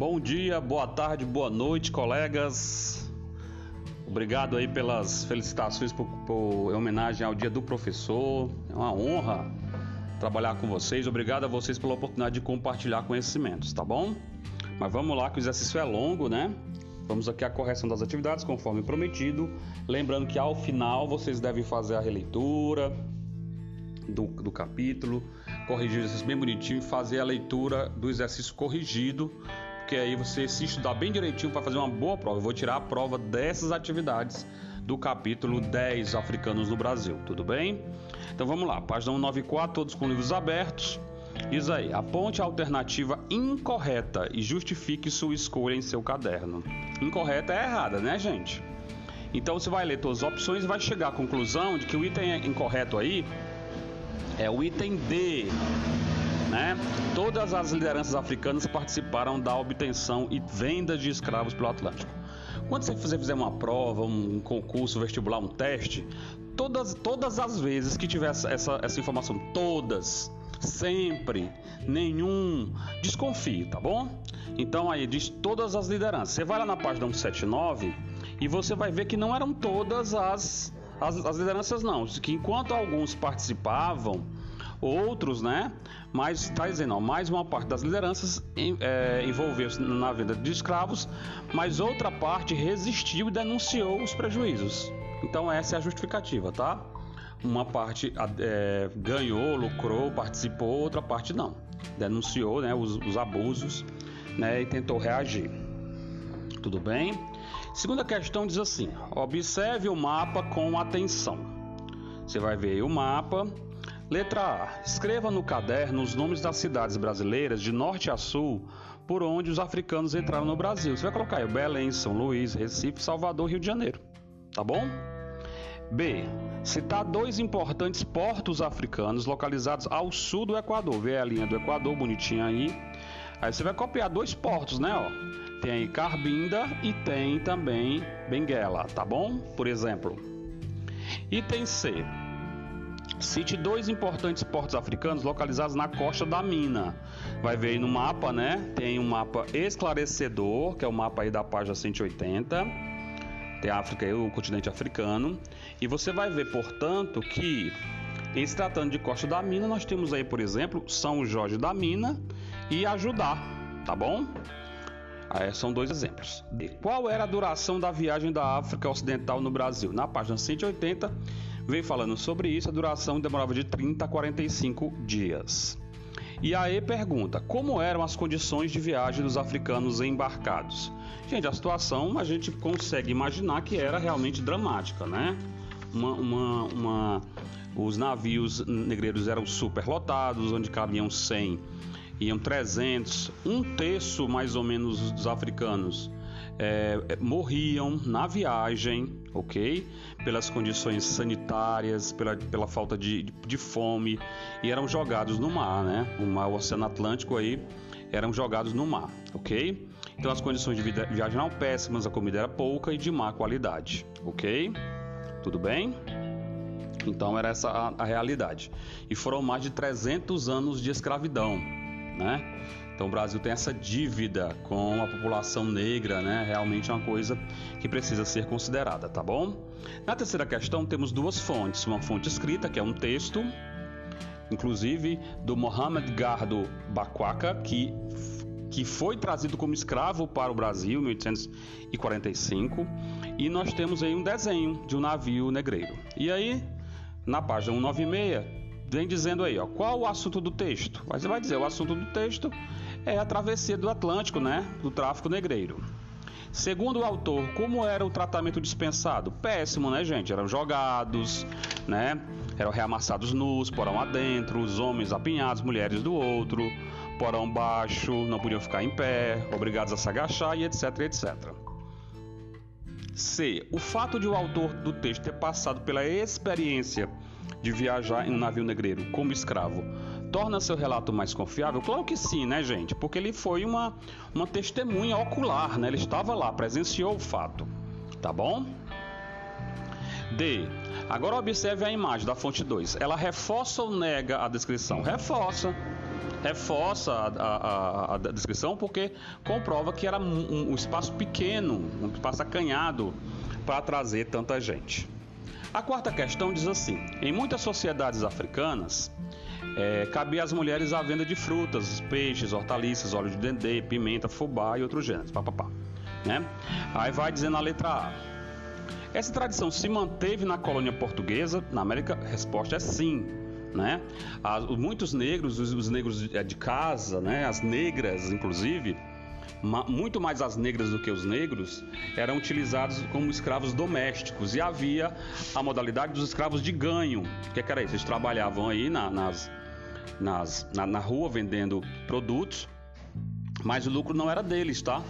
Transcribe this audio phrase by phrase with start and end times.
[0.00, 3.12] Bom dia, boa tarde, boa noite, colegas.
[4.06, 8.48] Obrigado aí pelas felicitações por, por, em homenagem ao Dia do Professor.
[8.70, 9.52] É uma honra
[10.18, 11.06] trabalhar com vocês.
[11.06, 14.16] Obrigado a vocês pela oportunidade de compartilhar conhecimentos, tá bom?
[14.78, 16.50] Mas vamos lá que o exercício é longo, né?
[17.06, 19.50] Vamos aqui à correção das atividades conforme prometido.
[19.86, 22.90] Lembrando que ao final vocês devem fazer a releitura
[24.08, 25.22] do, do capítulo,
[25.66, 29.30] corrigir o exercício bem bonitinho e fazer a leitura do exercício corrigido
[29.90, 32.36] porque aí você se estudar bem direitinho para fazer uma boa prova.
[32.36, 34.46] Eu vou tirar a prova dessas atividades
[34.84, 37.84] do capítulo 10 Africanos no Brasil, tudo bem?
[38.32, 41.00] Então vamos lá, página 194, todos com livros abertos.
[41.50, 46.62] Diz aí, aponte a alternativa incorreta e justifique sua escolha em seu caderno.
[47.02, 48.62] Incorreta é errada, né, gente?
[49.34, 52.04] Então você vai ler todas as opções e vai chegar à conclusão de que o
[52.04, 53.24] item incorreto aí
[54.38, 55.46] é o item D,
[56.50, 56.76] né?
[57.14, 62.10] Todas as lideranças africanas participaram da obtenção e venda de escravos pelo Atlântico.
[62.68, 66.06] Quando você fizer uma prova, um concurso, vestibular, um teste,
[66.56, 71.50] todas, todas as vezes que tiver essa, essa informação, todas, sempre,
[71.86, 74.08] nenhum, desconfie, tá bom?
[74.58, 76.30] Então aí diz todas as lideranças.
[76.30, 77.94] Você vai lá na página 179
[78.40, 82.04] e você vai ver que não eram todas as, as, as lideranças, não.
[82.06, 84.24] Que enquanto alguns participavam,
[84.80, 85.72] Outros, né?
[86.12, 88.42] Mas está dizendo, ó, mais uma parte das lideranças
[88.80, 91.08] é, envolveu-se na venda de escravos,
[91.52, 94.90] mas outra parte resistiu e denunciou os prejuízos.
[95.22, 96.80] Então essa é a justificativa, tá?
[97.44, 101.54] Uma parte é, ganhou, lucrou, participou, outra parte não.
[101.98, 103.84] Denunciou né, os, os abusos
[104.38, 105.50] né, e tentou reagir.
[106.62, 107.18] Tudo bem?
[107.74, 111.38] Segunda questão diz assim: observe o mapa com atenção.
[112.26, 113.46] Você vai ver o mapa
[114.10, 114.82] Letra A.
[114.84, 118.68] Escreva no caderno os nomes das cidades brasileiras de norte a sul
[119.06, 120.96] por onde os africanos entraram no Brasil.
[120.96, 124.00] Você vai colocar aí Belém, São Luís, Recife, Salvador, Rio de Janeiro.
[124.52, 124.82] Tá bom?
[125.92, 126.24] B.
[126.64, 131.00] Citar dois importantes portos africanos localizados ao sul do Equador.
[131.00, 132.76] Vê a linha do Equador bonitinha aí.
[133.40, 134.92] Aí você vai copiar dois portos, né?
[134.92, 135.60] Ó.
[135.60, 139.38] Tem aí Carbinda e tem também Benguela, tá bom?
[139.56, 140.16] Por exemplo.
[141.30, 142.04] Item C.
[143.20, 146.96] Cite dois importantes portos africanos localizados na costa da mina.
[147.42, 148.72] Vai ver aí no mapa, né?
[148.74, 152.66] Tem um mapa esclarecedor, que é o mapa aí da página 180.
[153.60, 155.38] Tem a África e o continente africano.
[155.80, 157.70] E você vai ver, portanto, que
[158.34, 161.74] em se tratando de costa da mina, nós temos aí, por exemplo, São Jorge da
[161.74, 162.18] Mina
[162.70, 163.36] e Ajudá,
[163.84, 164.24] tá bom?
[165.28, 166.42] Aí são dois exemplos.
[166.80, 169.92] Qual era a duração da viagem da África Ocidental no Brasil?
[169.92, 171.12] Na página 180
[171.70, 175.78] vem falando sobre isso, a duração demorava de 30 a 45 dias.
[176.42, 180.92] E aí pergunta: como eram as condições de viagem dos africanos embarcados?
[181.28, 185.36] Gente, a situação a gente consegue imaginar que era realmente dramática, né?
[185.94, 187.22] Uma, uma, uma...
[187.76, 191.58] Os navios negreiros eram superlotados, onde cabiam 100,
[192.18, 196.10] iam 300, um terço mais ou menos dos africanos
[196.58, 199.86] é, morriam na viagem, ok?
[200.24, 204.18] Pelas condições sanitárias, pela, pela falta de, de, de fome
[204.62, 206.16] e eram jogados no mar, né?
[206.18, 207.60] O mar, o Oceano Atlântico aí
[208.12, 209.88] eram jogados no mar, ok?
[210.18, 213.32] Então as condições de vida, viagem eram péssimas, a comida era pouca e de má
[213.32, 214.72] qualidade, ok?
[215.42, 215.94] Tudo bem?
[217.06, 218.70] Então era essa a, a realidade.
[219.08, 221.56] E foram mais de 300 anos de escravidão,
[222.18, 222.44] né?
[223.00, 226.44] Então o Brasil tem essa dívida com a população negra, né?
[226.46, 227.34] Realmente é uma coisa
[227.80, 229.56] que precisa ser considerada, tá bom?
[230.06, 233.42] Na terceira questão temos duas fontes, uma fonte escrita, que é um texto,
[234.50, 237.90] inclusive do Mohamed Gardo Bakwaka, que
[238.70, 242.86] que foi trazido como escravo para o Brasil em 1845,
[243.38, 245.96] e nós temos aí um desenho de um navio negreiro.
[246.18, 246.62] E aí,
[247.24, 248.44] na página 196,
[248.90, 251.02] vem dizendo aí, ó, qual o assunto do texto?
[251.08, 252.50] Você vai dizer, o assunto do texto
[253.04, 255.82] é a travessia do Atlântico, né, do tráfico negreiro.
[256.52, 259.30] Segundo o autor, como era o tratamento dispensado?
[259.30, 260.32] Péssimo, né, gente?
[260.32, 261.46] Eram jogados,
[261.86, 262.20] né?
[262.58, 266.68] Eram reamassados nus, porão adentro, os homens apinhados, mulheres do outro,
[267.20, 271.36] porão baixo, não podiam ficar em pé, obrigados a se agachar e etc, etc.
[273.14, 273.66] C.
[273.70, 277.08] O fato de o autor do texto ter passado pela experiência
[277.62, 279.84] de viajar em um navio negreiro como escravo
[280.30, 281.80] torna seu relato mais confiável?
[281.80, 282.94] Claro que sim, né, gente?
[282.94, 283.94] Porque ele foi uma,
[284.34, 285.88] uma testemunha ocular, né?
[285.88, 287.66] Ele estava lá, presenciou o fato.
[288.20, 288.64] Tá bom?
[290.36, 290.68] D.
[291.08, 292.96] Agora observe a imagem da fonte 2.
[293.00, 295.02] Ela reforça ou nega a descrição?
[295.02, 295.74] Reforça.
[296.42, 299.12] reforça a, a, a, descrição porque
[299.44, 303.12] comprova que era um, um espaço pequeno, um espaço acanhado
[303.66, 305.08] para trazer tanta gente.
[305.72, 309.10] A quarta questão diz assim: em muitas sociedades africanas,
[309.76, 314.78] é, cabia às mulheres a venda de frutas, peixes, hortaliças, óleo de dendê, pimenta, fubá
[314.78, 315.30] e outros gêneros.
[315.30, 315.66] Pá, pá, pá,
[316.24, 316.44] né?
[316.94, 318.12] Aí vai dizendo a letra A.
[319.12, 321.64] Essa tradição se manteve na colônia portuguesa?
[321.72, 323.26] Na América, a resposta é sim.
[323.74, 324.00] Né?
[324.42, 327.44] As, muitos negros, os, os negros de, de casa, né?
[327.44, 328.96] as negras, inclusive,
[329.62, 331.84] muito mais as negras do que os negros,
[332.16, 335.14] eram utilizados como escravos domésticos e havia
[335.54, 337.22] a modalidade dos escravos de ganho.
[337.22, 337.94] O que, que era isso?
[337.94, 339.50] Eles trabalhavam aí na, nas,
[340.20, 342.68] nas, na, na rua vendendo produtos,
[343.64, 345.02] mas o lucro não era deles, tá?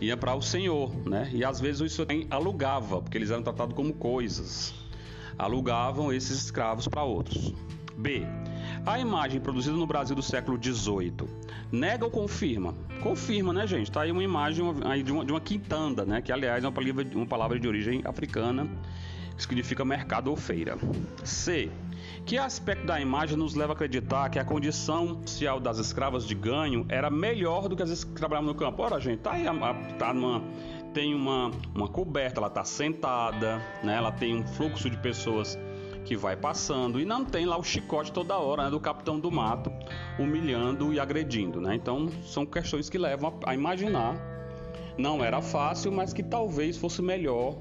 [0.00, 1.30] Ia para o senhor, né?
[1.32, 4.74] E às vezes isso alugava, porque eles eram tratados como coisas.
[5.38, 7.54] Alugavam esses escravos para outros.
[7.96, 8.22] B.
[8.86, 11.28] A imagem produzida no Brasil do século XVIII
[11.70, 12.74] nega ou confirma?
[13.02, 13.90] Confirma, né, gente?
[13.90, 16.20] Tá aí uma imagem aí de, uma, de uma quintanda, né?
[16.20, 18.68] Que aliás é uma palavra, uma palavra de origem africana
[19.36, 20.76] que significa mercado ou feira.
[21.24, 21.70] C.
[22.24, 26.34] Que aspecto da imagem nos leva a acreditar que a condição social das escravas de
[26.34, 28.82] ganho era melhor do que as que trabalhavam no campo?
[28.82, 29.44] Ora, gente, tá aí,
[29.98, 30.42] tá numa,
[30.92, 33.96] tem uma, uma coberta, ela tá sentada, né?
[33.96, 35.58] Ela tem um fluxo de pessoas
[36.04, 39.30] que vai passando e não tem lá o chicote toda hora né, do capitão do
[39.30, 39.70] mato
[40.18, 41.74] humilhando e agredindo, né?
[41.74, 44.16] Então são questões que levam a, a imaginar.
[44.96, 47.56] Não era fácil, mas que talvez fosse melhor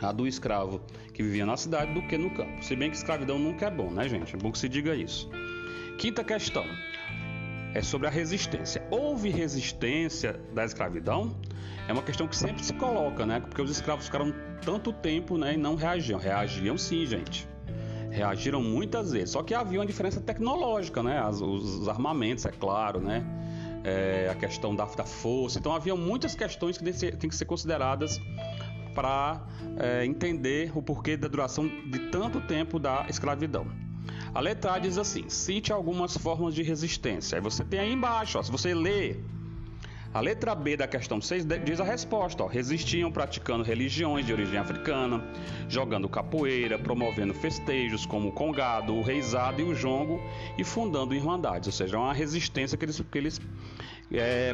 [0.00, 0.80] a do escravo
[1.20, 2.64] que vivia na cidade do que no campo.
[2.64, 4.34] Se bem que escravidão nunca é bom, né, gente?
[4.34, 5.28] É bom que se diga isso.
[5.98, 6.64] Quinta questão
[7.74, 8.82] é sobre a resistência.
[8.90, 11.36] Houve resistência da escravidão?
[11.86, 13.38] É uma questão que sempre se coloca, né?
[13.38, 14.32] Porque os escravos ficaram
[14.64, 16.18] tanto tempo né, e não reagiam.
[16.18, 17.46] Reagiam sim, gente.
[18.10, 19.30] Reagiram muitas vezes.
[19.30, 21.18] Só que havia uma diferença tecnológica, né?
[21.18, 23.22] As, os armamentos, é claro, né?
[23.84, 25.58] É, a questão da, da, força.
[25.58, 28.18] Então havia muitas questões que têm que ser consideradas
[28.94, 29.40] para
[29.78, 33.66] é, entender o porquê da duração de tanto tempo da escravidão.
[34.34, 37.36] A letra A diz assim: cite algumas formas de resistência.
[37.36, 39.24] Aí você tem aí embaixo, ó, se você ler
[40.12, 44.58] a letra B da questão 6 diz a resposta: ó, resistiam praticando religiões de origem
[44.58, 45.24] africana,
[45.68, 50.20] jogando capoeira, promovendo festejos como o congado, o reizado e o jongo
[50.58, 53.40] e fundando irmandades, ou seja, é uma resistência que eles, que eles
[54.12, 54.52] é,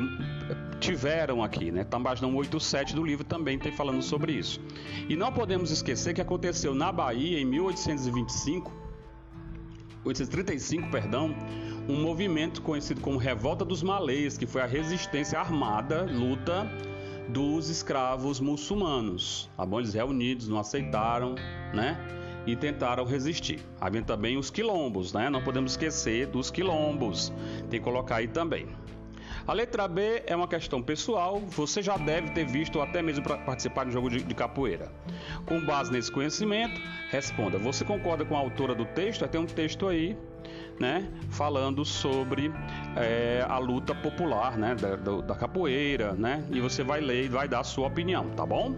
[0.81, 1.71] tiveram aqui.
[1.71, 1.85] Né?
[1.85, 4.61] Tambajão 87 do livro também tem falando sobre isso.
[5.09, 8.73] E não podemos esquecer que aconteceu na Bahia em 1825,
[10.05, 11.35] 1835, perdão,
[11.89, 16.69] um movimento conhecido como Revolta dos Malês, que foi a resistência armada, luta
[17.29, 19.51] dos escravos muçulmanos.
[19.57, 19.81] Tá bom?
[19.81, 21.35] Eles reunidos, não aceitaram,
[21.75, 21.99] né?
[22.47, 23.61] E tentaram resistir.
[23.81, 25.29] Havia também os quilombos, né?
[25.29, 27.33] Não podemos esquecer dos quilombos.
[27.69, 28.69] Tem que colocar aí também.
[29.47, 33.23] A letra B é uma questão pessoal, você já deve ter visto ou até mesmo
[33.25, 34.91] participar de um jogo de, de, capoeira.
[35.47, 39.27] Com base nesse conhecimento, responda: você concorda com a autora do texto?
[39.29, 40.17] Tem um texto aí
[40.81, 42.53] né, falando sobre
[42.97, 47.49] é, a luta popular, né, da, da, capoeira, né, e você vai ler e vai
[47.49, 48.75] dar a sua opinião, tá bom?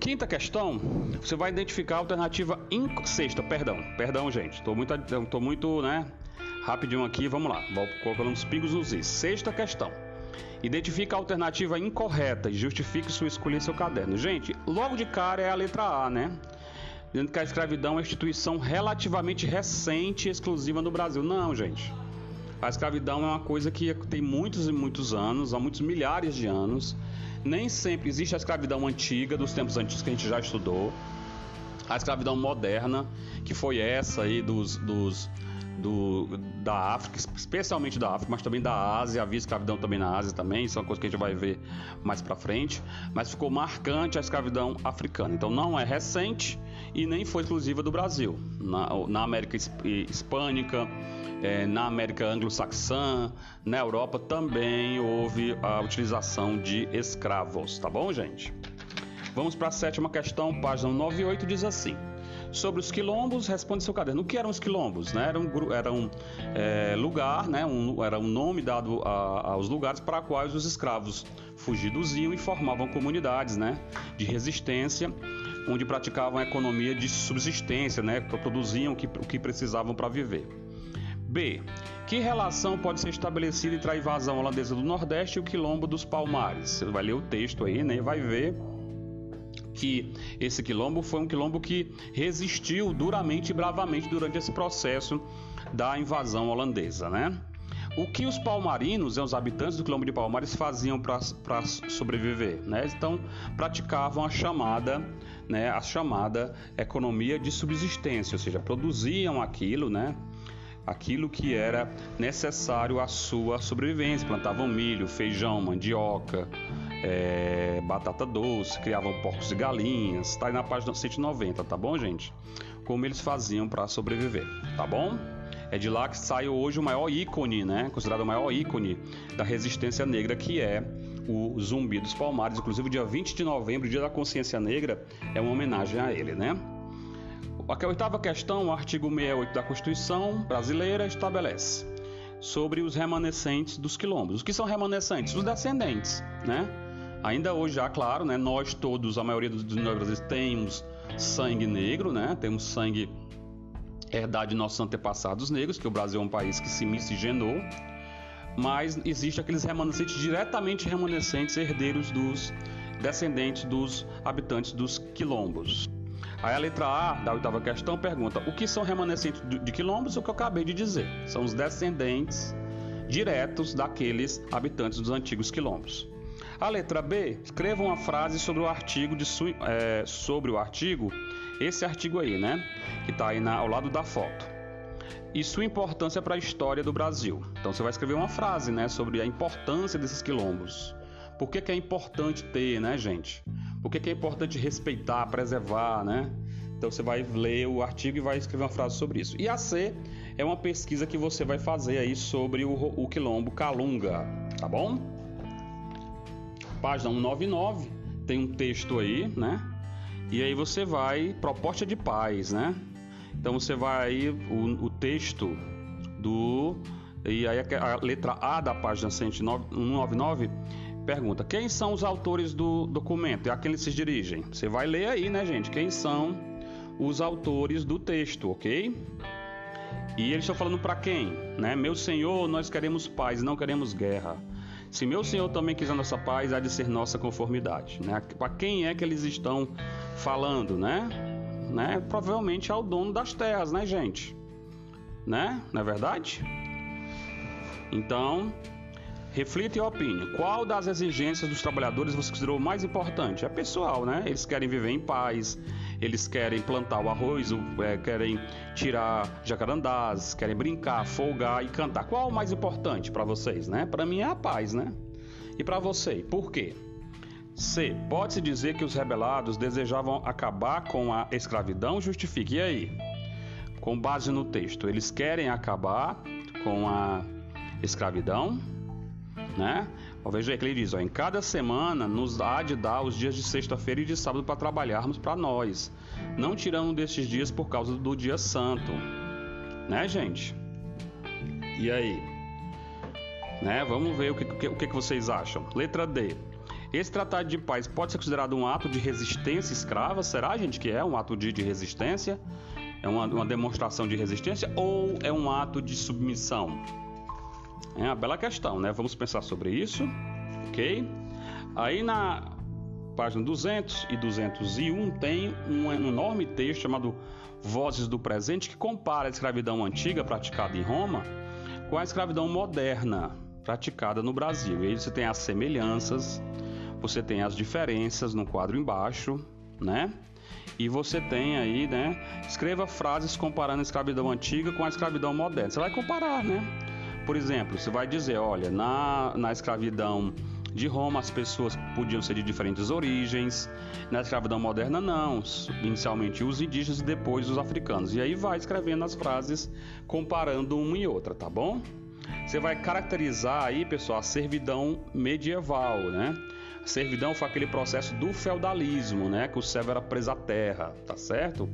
[0.00, 0.78] Quinta questão,
[1.20, 3.06] você vai identificar a alternativa inc...
[3.06, 4.96] sexta, perdão, perdão, gente, estou muito,
[5.28, 6.06] tô muito, né,
[6.68, 9.06] rapidinho aqui, vamos lá, vou colocando uns pingos nos is.
[9.06, 9.90] Sexta questão.
[10.62, 14.16] Identifica a alternativa incorreta e justifique sua escolha em seu caderno.
[14.18, 16.30] Gente, logo de cara é a letra A, né?
[17.12, 21.22] dizendo que a escravidão é uma instituição relativamente recente e exclusiva no Brasil.
[21.22, 21.92] Não, gente.
[22.60, 26.46] A escravidão é uma coisa que tem muitos e muitos anos, há muitos milhares de
[26.46, 26.94] anos.
[27.42, 30.92] Nem sempre existe a escravidão antiga, dos tempos antigos que a gente já estudou.
[31.88, 33.06] A escravidão moderna,
[33.44, 35.30] que foi essa aí dos, dos
[35.78, 36.26] do,
[36.62, 40.64] da África, especialmente da África, mas também da Ásia, havia escravidão também na Ásia também,
[40.64, 41.58] isso é uma coisa que a gente vai ver
[42.02, 42.82] mais para frente,
[43.14, 45.34] mas ficou marcante a escravidão africana.
[45.34, 46.58] Então não é recente
[46.94, 48.38] e nem foi exclusiva do Brasil.
[48.60, 50.88] Na, na América Hispânica,
[51.42, 53.32] é, na América Anglo-Saxã,
[53.64, 58.52] na Europa também houve a utilização de escravos, tá bom, gente?
[59.38, 61.96] Vamos para a sétima questão, página 98, diz assim:
[62.50, 64.22] Sobre os quilombos, responde seu caderno.
[64.22, 65.12] O que eram os quilombos?
[65.12, 65.28] Né?
[65.28, 66.10] Era um, era um
[66.56, 67.64] é, lugar, né?
[67.64, 72.36] Um, era um nome dado a, aos lugares para quais os escravos fugidos iam e
[72.36, 73.78] formavam comunidades né?
[74.16, 75.14] de resistência,
[75.68, 78.20] onde praticavam a economia de subsistência, né?
[78.20, 80.48] produziam o que, o que precisavam para viver.
[81.16, 81.62] B.
[82.08, 86.04] Que relação pode ser estabelecida entre a invasão holandesa do Nordeste e o quilombo dos
[86.04, 86.70] Palmares?
[86.70, 88.00] Você vai ler o texto aí, né?
[88.00, 88.56] Vai ver
[89.78, 95.20] que esse quilombo foi um quilombo que resistiu duramente e bravamente durante esse processo
[95.72, 97.38] da invasão holandesa, né?
[97.96, 101.20] O que os palmarinos, né, os habitantes do quilombo de Palmares, faziam para
[101.88, 102.60] sobreviver?
[102.62, 102.88] Né?
[102.96, 103.18] Então,
[103.56, 105.02] praticavam a chamada,
[105.48, 110.14] né, a chamada economia de subsistência, ou seja, produziam aquilo, né,
[110.86, 114.26] aquilo que era necessário à sua sobrevivência.
[114.28, 116.48] Plantavam milho, feijão, mandioca,
[117.02, 120.30] é, batata doce, criavam porcos e galinhas.
[120.30, 122.32] Está aí na página 190, tá bom, gente?
[122.84, 125.18] Como eles faziam para sobreviver, tá bom?
[125.70, 127.90] É de lá que sai hoje o maior ícone, né?
[127.92, 128.98] Considerado o maior ícone
[129.36, 130.82] da resistência negra, que é
[131.28, 132.58] o Zumbi dos Palmares.
[132.58, 136.56] Inclusive, dia 20 de novembro, dia da consciência negra, é uma homenagem a ele, né?
[137.68, 141.84] A oitava questão, o artigo 68 da Constituição brasileira estabelece
[142.40, 144.36] sobre os remanescentes dos quilombos.
[144.36, 145.34] Os que são remanescentes?
[145.34, 146.66] Os descendentes, né?
[147.22, 148.36] Ainda hoje, já claro, né?
[148.36, 150.84] Nós todos, a maioria dos nós brasileiros temos
[151.16, 152.36] sangue negro, né?
[152.40, 153.10] Temos sangue
[154.12, 157.60] herdade de nossos antepassados negros, que o Brasil é um país que se miscigenou,
[158.56, 162.52] mas existe aqueles remanescentes diretamente remanescentes herdeiros dos
[163.02, 165.88] descendentes dos habitantes dos quilombos.
[166.42, 170.16] Aí a letra A da oitava questão pergunta: o que são remanescentes de quilombos?
[170.16, 171.06] O que eu acabei de dizer.
[171.26, 172.54] São os descendentes
[173.08, 176.08] diretos daqueles habitantes dos antigos quilombos.
[176.60, 179.24] A letra B, escreva uma frase sobre o artigo de
[179.62, 181.12] é, sobre o artigo
[181.60, 182.64] esse artigo aí, né?
[183.04, 184.46] Que está aí na, ao lado da foto.
[185.34, 187.42] E sua importância para a história do Brasil.
[187.58, 188.88] Então você vai escrever uma frase, né?
[188.88, 190.94] Sobre a importância desses quilombos.
[191.38, 193.42] Por que, que é importante ter, né, gente?
[193.82, 196.30] Por que, que é importante respeitar, preservar, né?
[196.76, 199.36] Então você vai ler o artigo e vai escrever uma frase sobre isso.
[199.38, 199.94] E a C
[200.36, 204.24] é uma pesquisa que você vai fazer aí sobre o, o quilombo Calunga,
[204.58, 205.17] tá bom?
[206.80, 207.90] Página 199
[208.26, 209.60] tem um texto aí, né?
[210.30, 212.74] E aí você vai proposta de paz, né?
[213.34, 215.56] Então você vai aí o, o texto
[216.20, 216.76] do
[217.24, 220.50] e aí a, a letra A da página 199
[221.06, 223.46] pergunta: quem são os autores do documento?
[223.46, 224.42] E a quem eles se dirigem?
[224.42, 225.70] Você vai ler aí, né, gente?
[225.70, 226.36] Quem são
[226.98, 228.94] os autores do texto, ok?
[230.18, 231.30] E eles estão falando para quem?
[231.58, 231.74] Né?
[231.76, 234.36] Meu Senhor, nós queremos paz, não queremos guerra.
[234.90, 238.00] Se meu Senhor também quiser nossa paz, há de ser nossa conformidade.
[238.02, 238.22] Né?
[238.38, 239.68] Para quem é que eles estão
[240.16, 241.08] falando, né?
[241.70, 242.02] né?
[242.08, 244.36] Provavelmente ao dono das terras, né, gente?
[245.26, 245.60] Né?
[245.72, 246.42] Não é verdade?
[247.92, 248.52] Então,
[249.32, 250.26] reflita e opine.
[250.36, 253.44] Qual das exigências dos trabalhadores você considerou mais importante?
[253.44, 254.22] É pessoal, né?
[254.26, 255.58] Eles querem viver em paz,
[256.00, 257.50] eles querem plantar o arroz,
[257.82, 258.38] é, querem
[258.74, 262.04] tirar jacarandás, querem brincar, folgar e cantar.
[262.04, 263.84] Qual o mais importante para vocês, né?
[263.84, 264.92] Para mim é a paz, né?
[265.58, 266.74] E para você, por quê?
[267.54, 267.96] C.
[268.08, 272.00] Pode-se dizer que os rebelados desejavam acabar com a escravidão?
[272.00, 272.54] Justifique.
[272.54, 272.98] E aí?
[273.80, 276.22] Com base no texto, eles querem acabar
[276.62, 277.24] com a
[277.82, 278.58] escravidão,
[279.58, 279.88] né?
[280.30, 283.34] Veja aí que ele diz: ó, em cada semana nos há de dar os dias
[283.34, 285.92] de sexta-feira e de sábado para trabalharmos para nós,
[286.36, 288.92] não tirando destes dias por causa do dia santo,
[289.88, 290.54] né, gente?
[291.78, 292.22] E aí?
[293.62, 293.84] Né?
[293.84, 295.66] Vamos ver o que, o que, o que vocês acham.
[295.74, 296.36] Letra D.
[296.92, 300.22] Esse tratado de paz pode ser considerado um ato de resistência escrava?
[300.22, 302.40] Será, gente, que é um ato de, de resistência?
[303.02, 306.82] É uma, uma, demonstração de resistência ou é um ato de submissão?
[307.96, 308.92] É uma bela questão, né?
[308.92, 310.04] Vamos pensar sobre isso,
[310.68, 311.08] ok?
[311.74, 312.52] Aí na
[313.16, 317.14] página 200 e 201 tem um enorme texto chamado
[317.62, 321.24] Vozes do Presente que compara a escravidão antiga praticada em Roma
[321.90, 324.84] com a escravidão moderna praticada no Brasil.
[324.84, 326.40] E aí você tem as semelhanças,
[327.00, 329.44] você tem as diferenças no quadro embaixo,
[329.80, 330.12] né?
[330.78, 332.16] E você tem aí, né?
[332.46, 335.70] Escreva frases comparando a escravidão antiga com a escravidão moderna.
[335.70, 336.62] Você vai comparar, né?
[337.28, 340.32] Por exemplo, você vai dizer, olha, na, na escravidão
[340.72, 343.68] de Roma as pessoas podiam ser de diferentes origens,
[344.10, 345.42] na escravidão moderna não,
[345.82, 348.14] inicialmente os indígenas e depois os africanos.
[348.14, 349.70] E aí vai escrevendo as frases
[350.06, 351.82] comparando uma e outra, tá bom?
[352.46, 356.34] Você vai caracterizar aí, pessoal, a servidão medieval, né?
[356.86, 359.48] servidão foi aquele processo do feudalismo, né?
[359.48, 361.68] Que o servo era preso à terra, tá certo?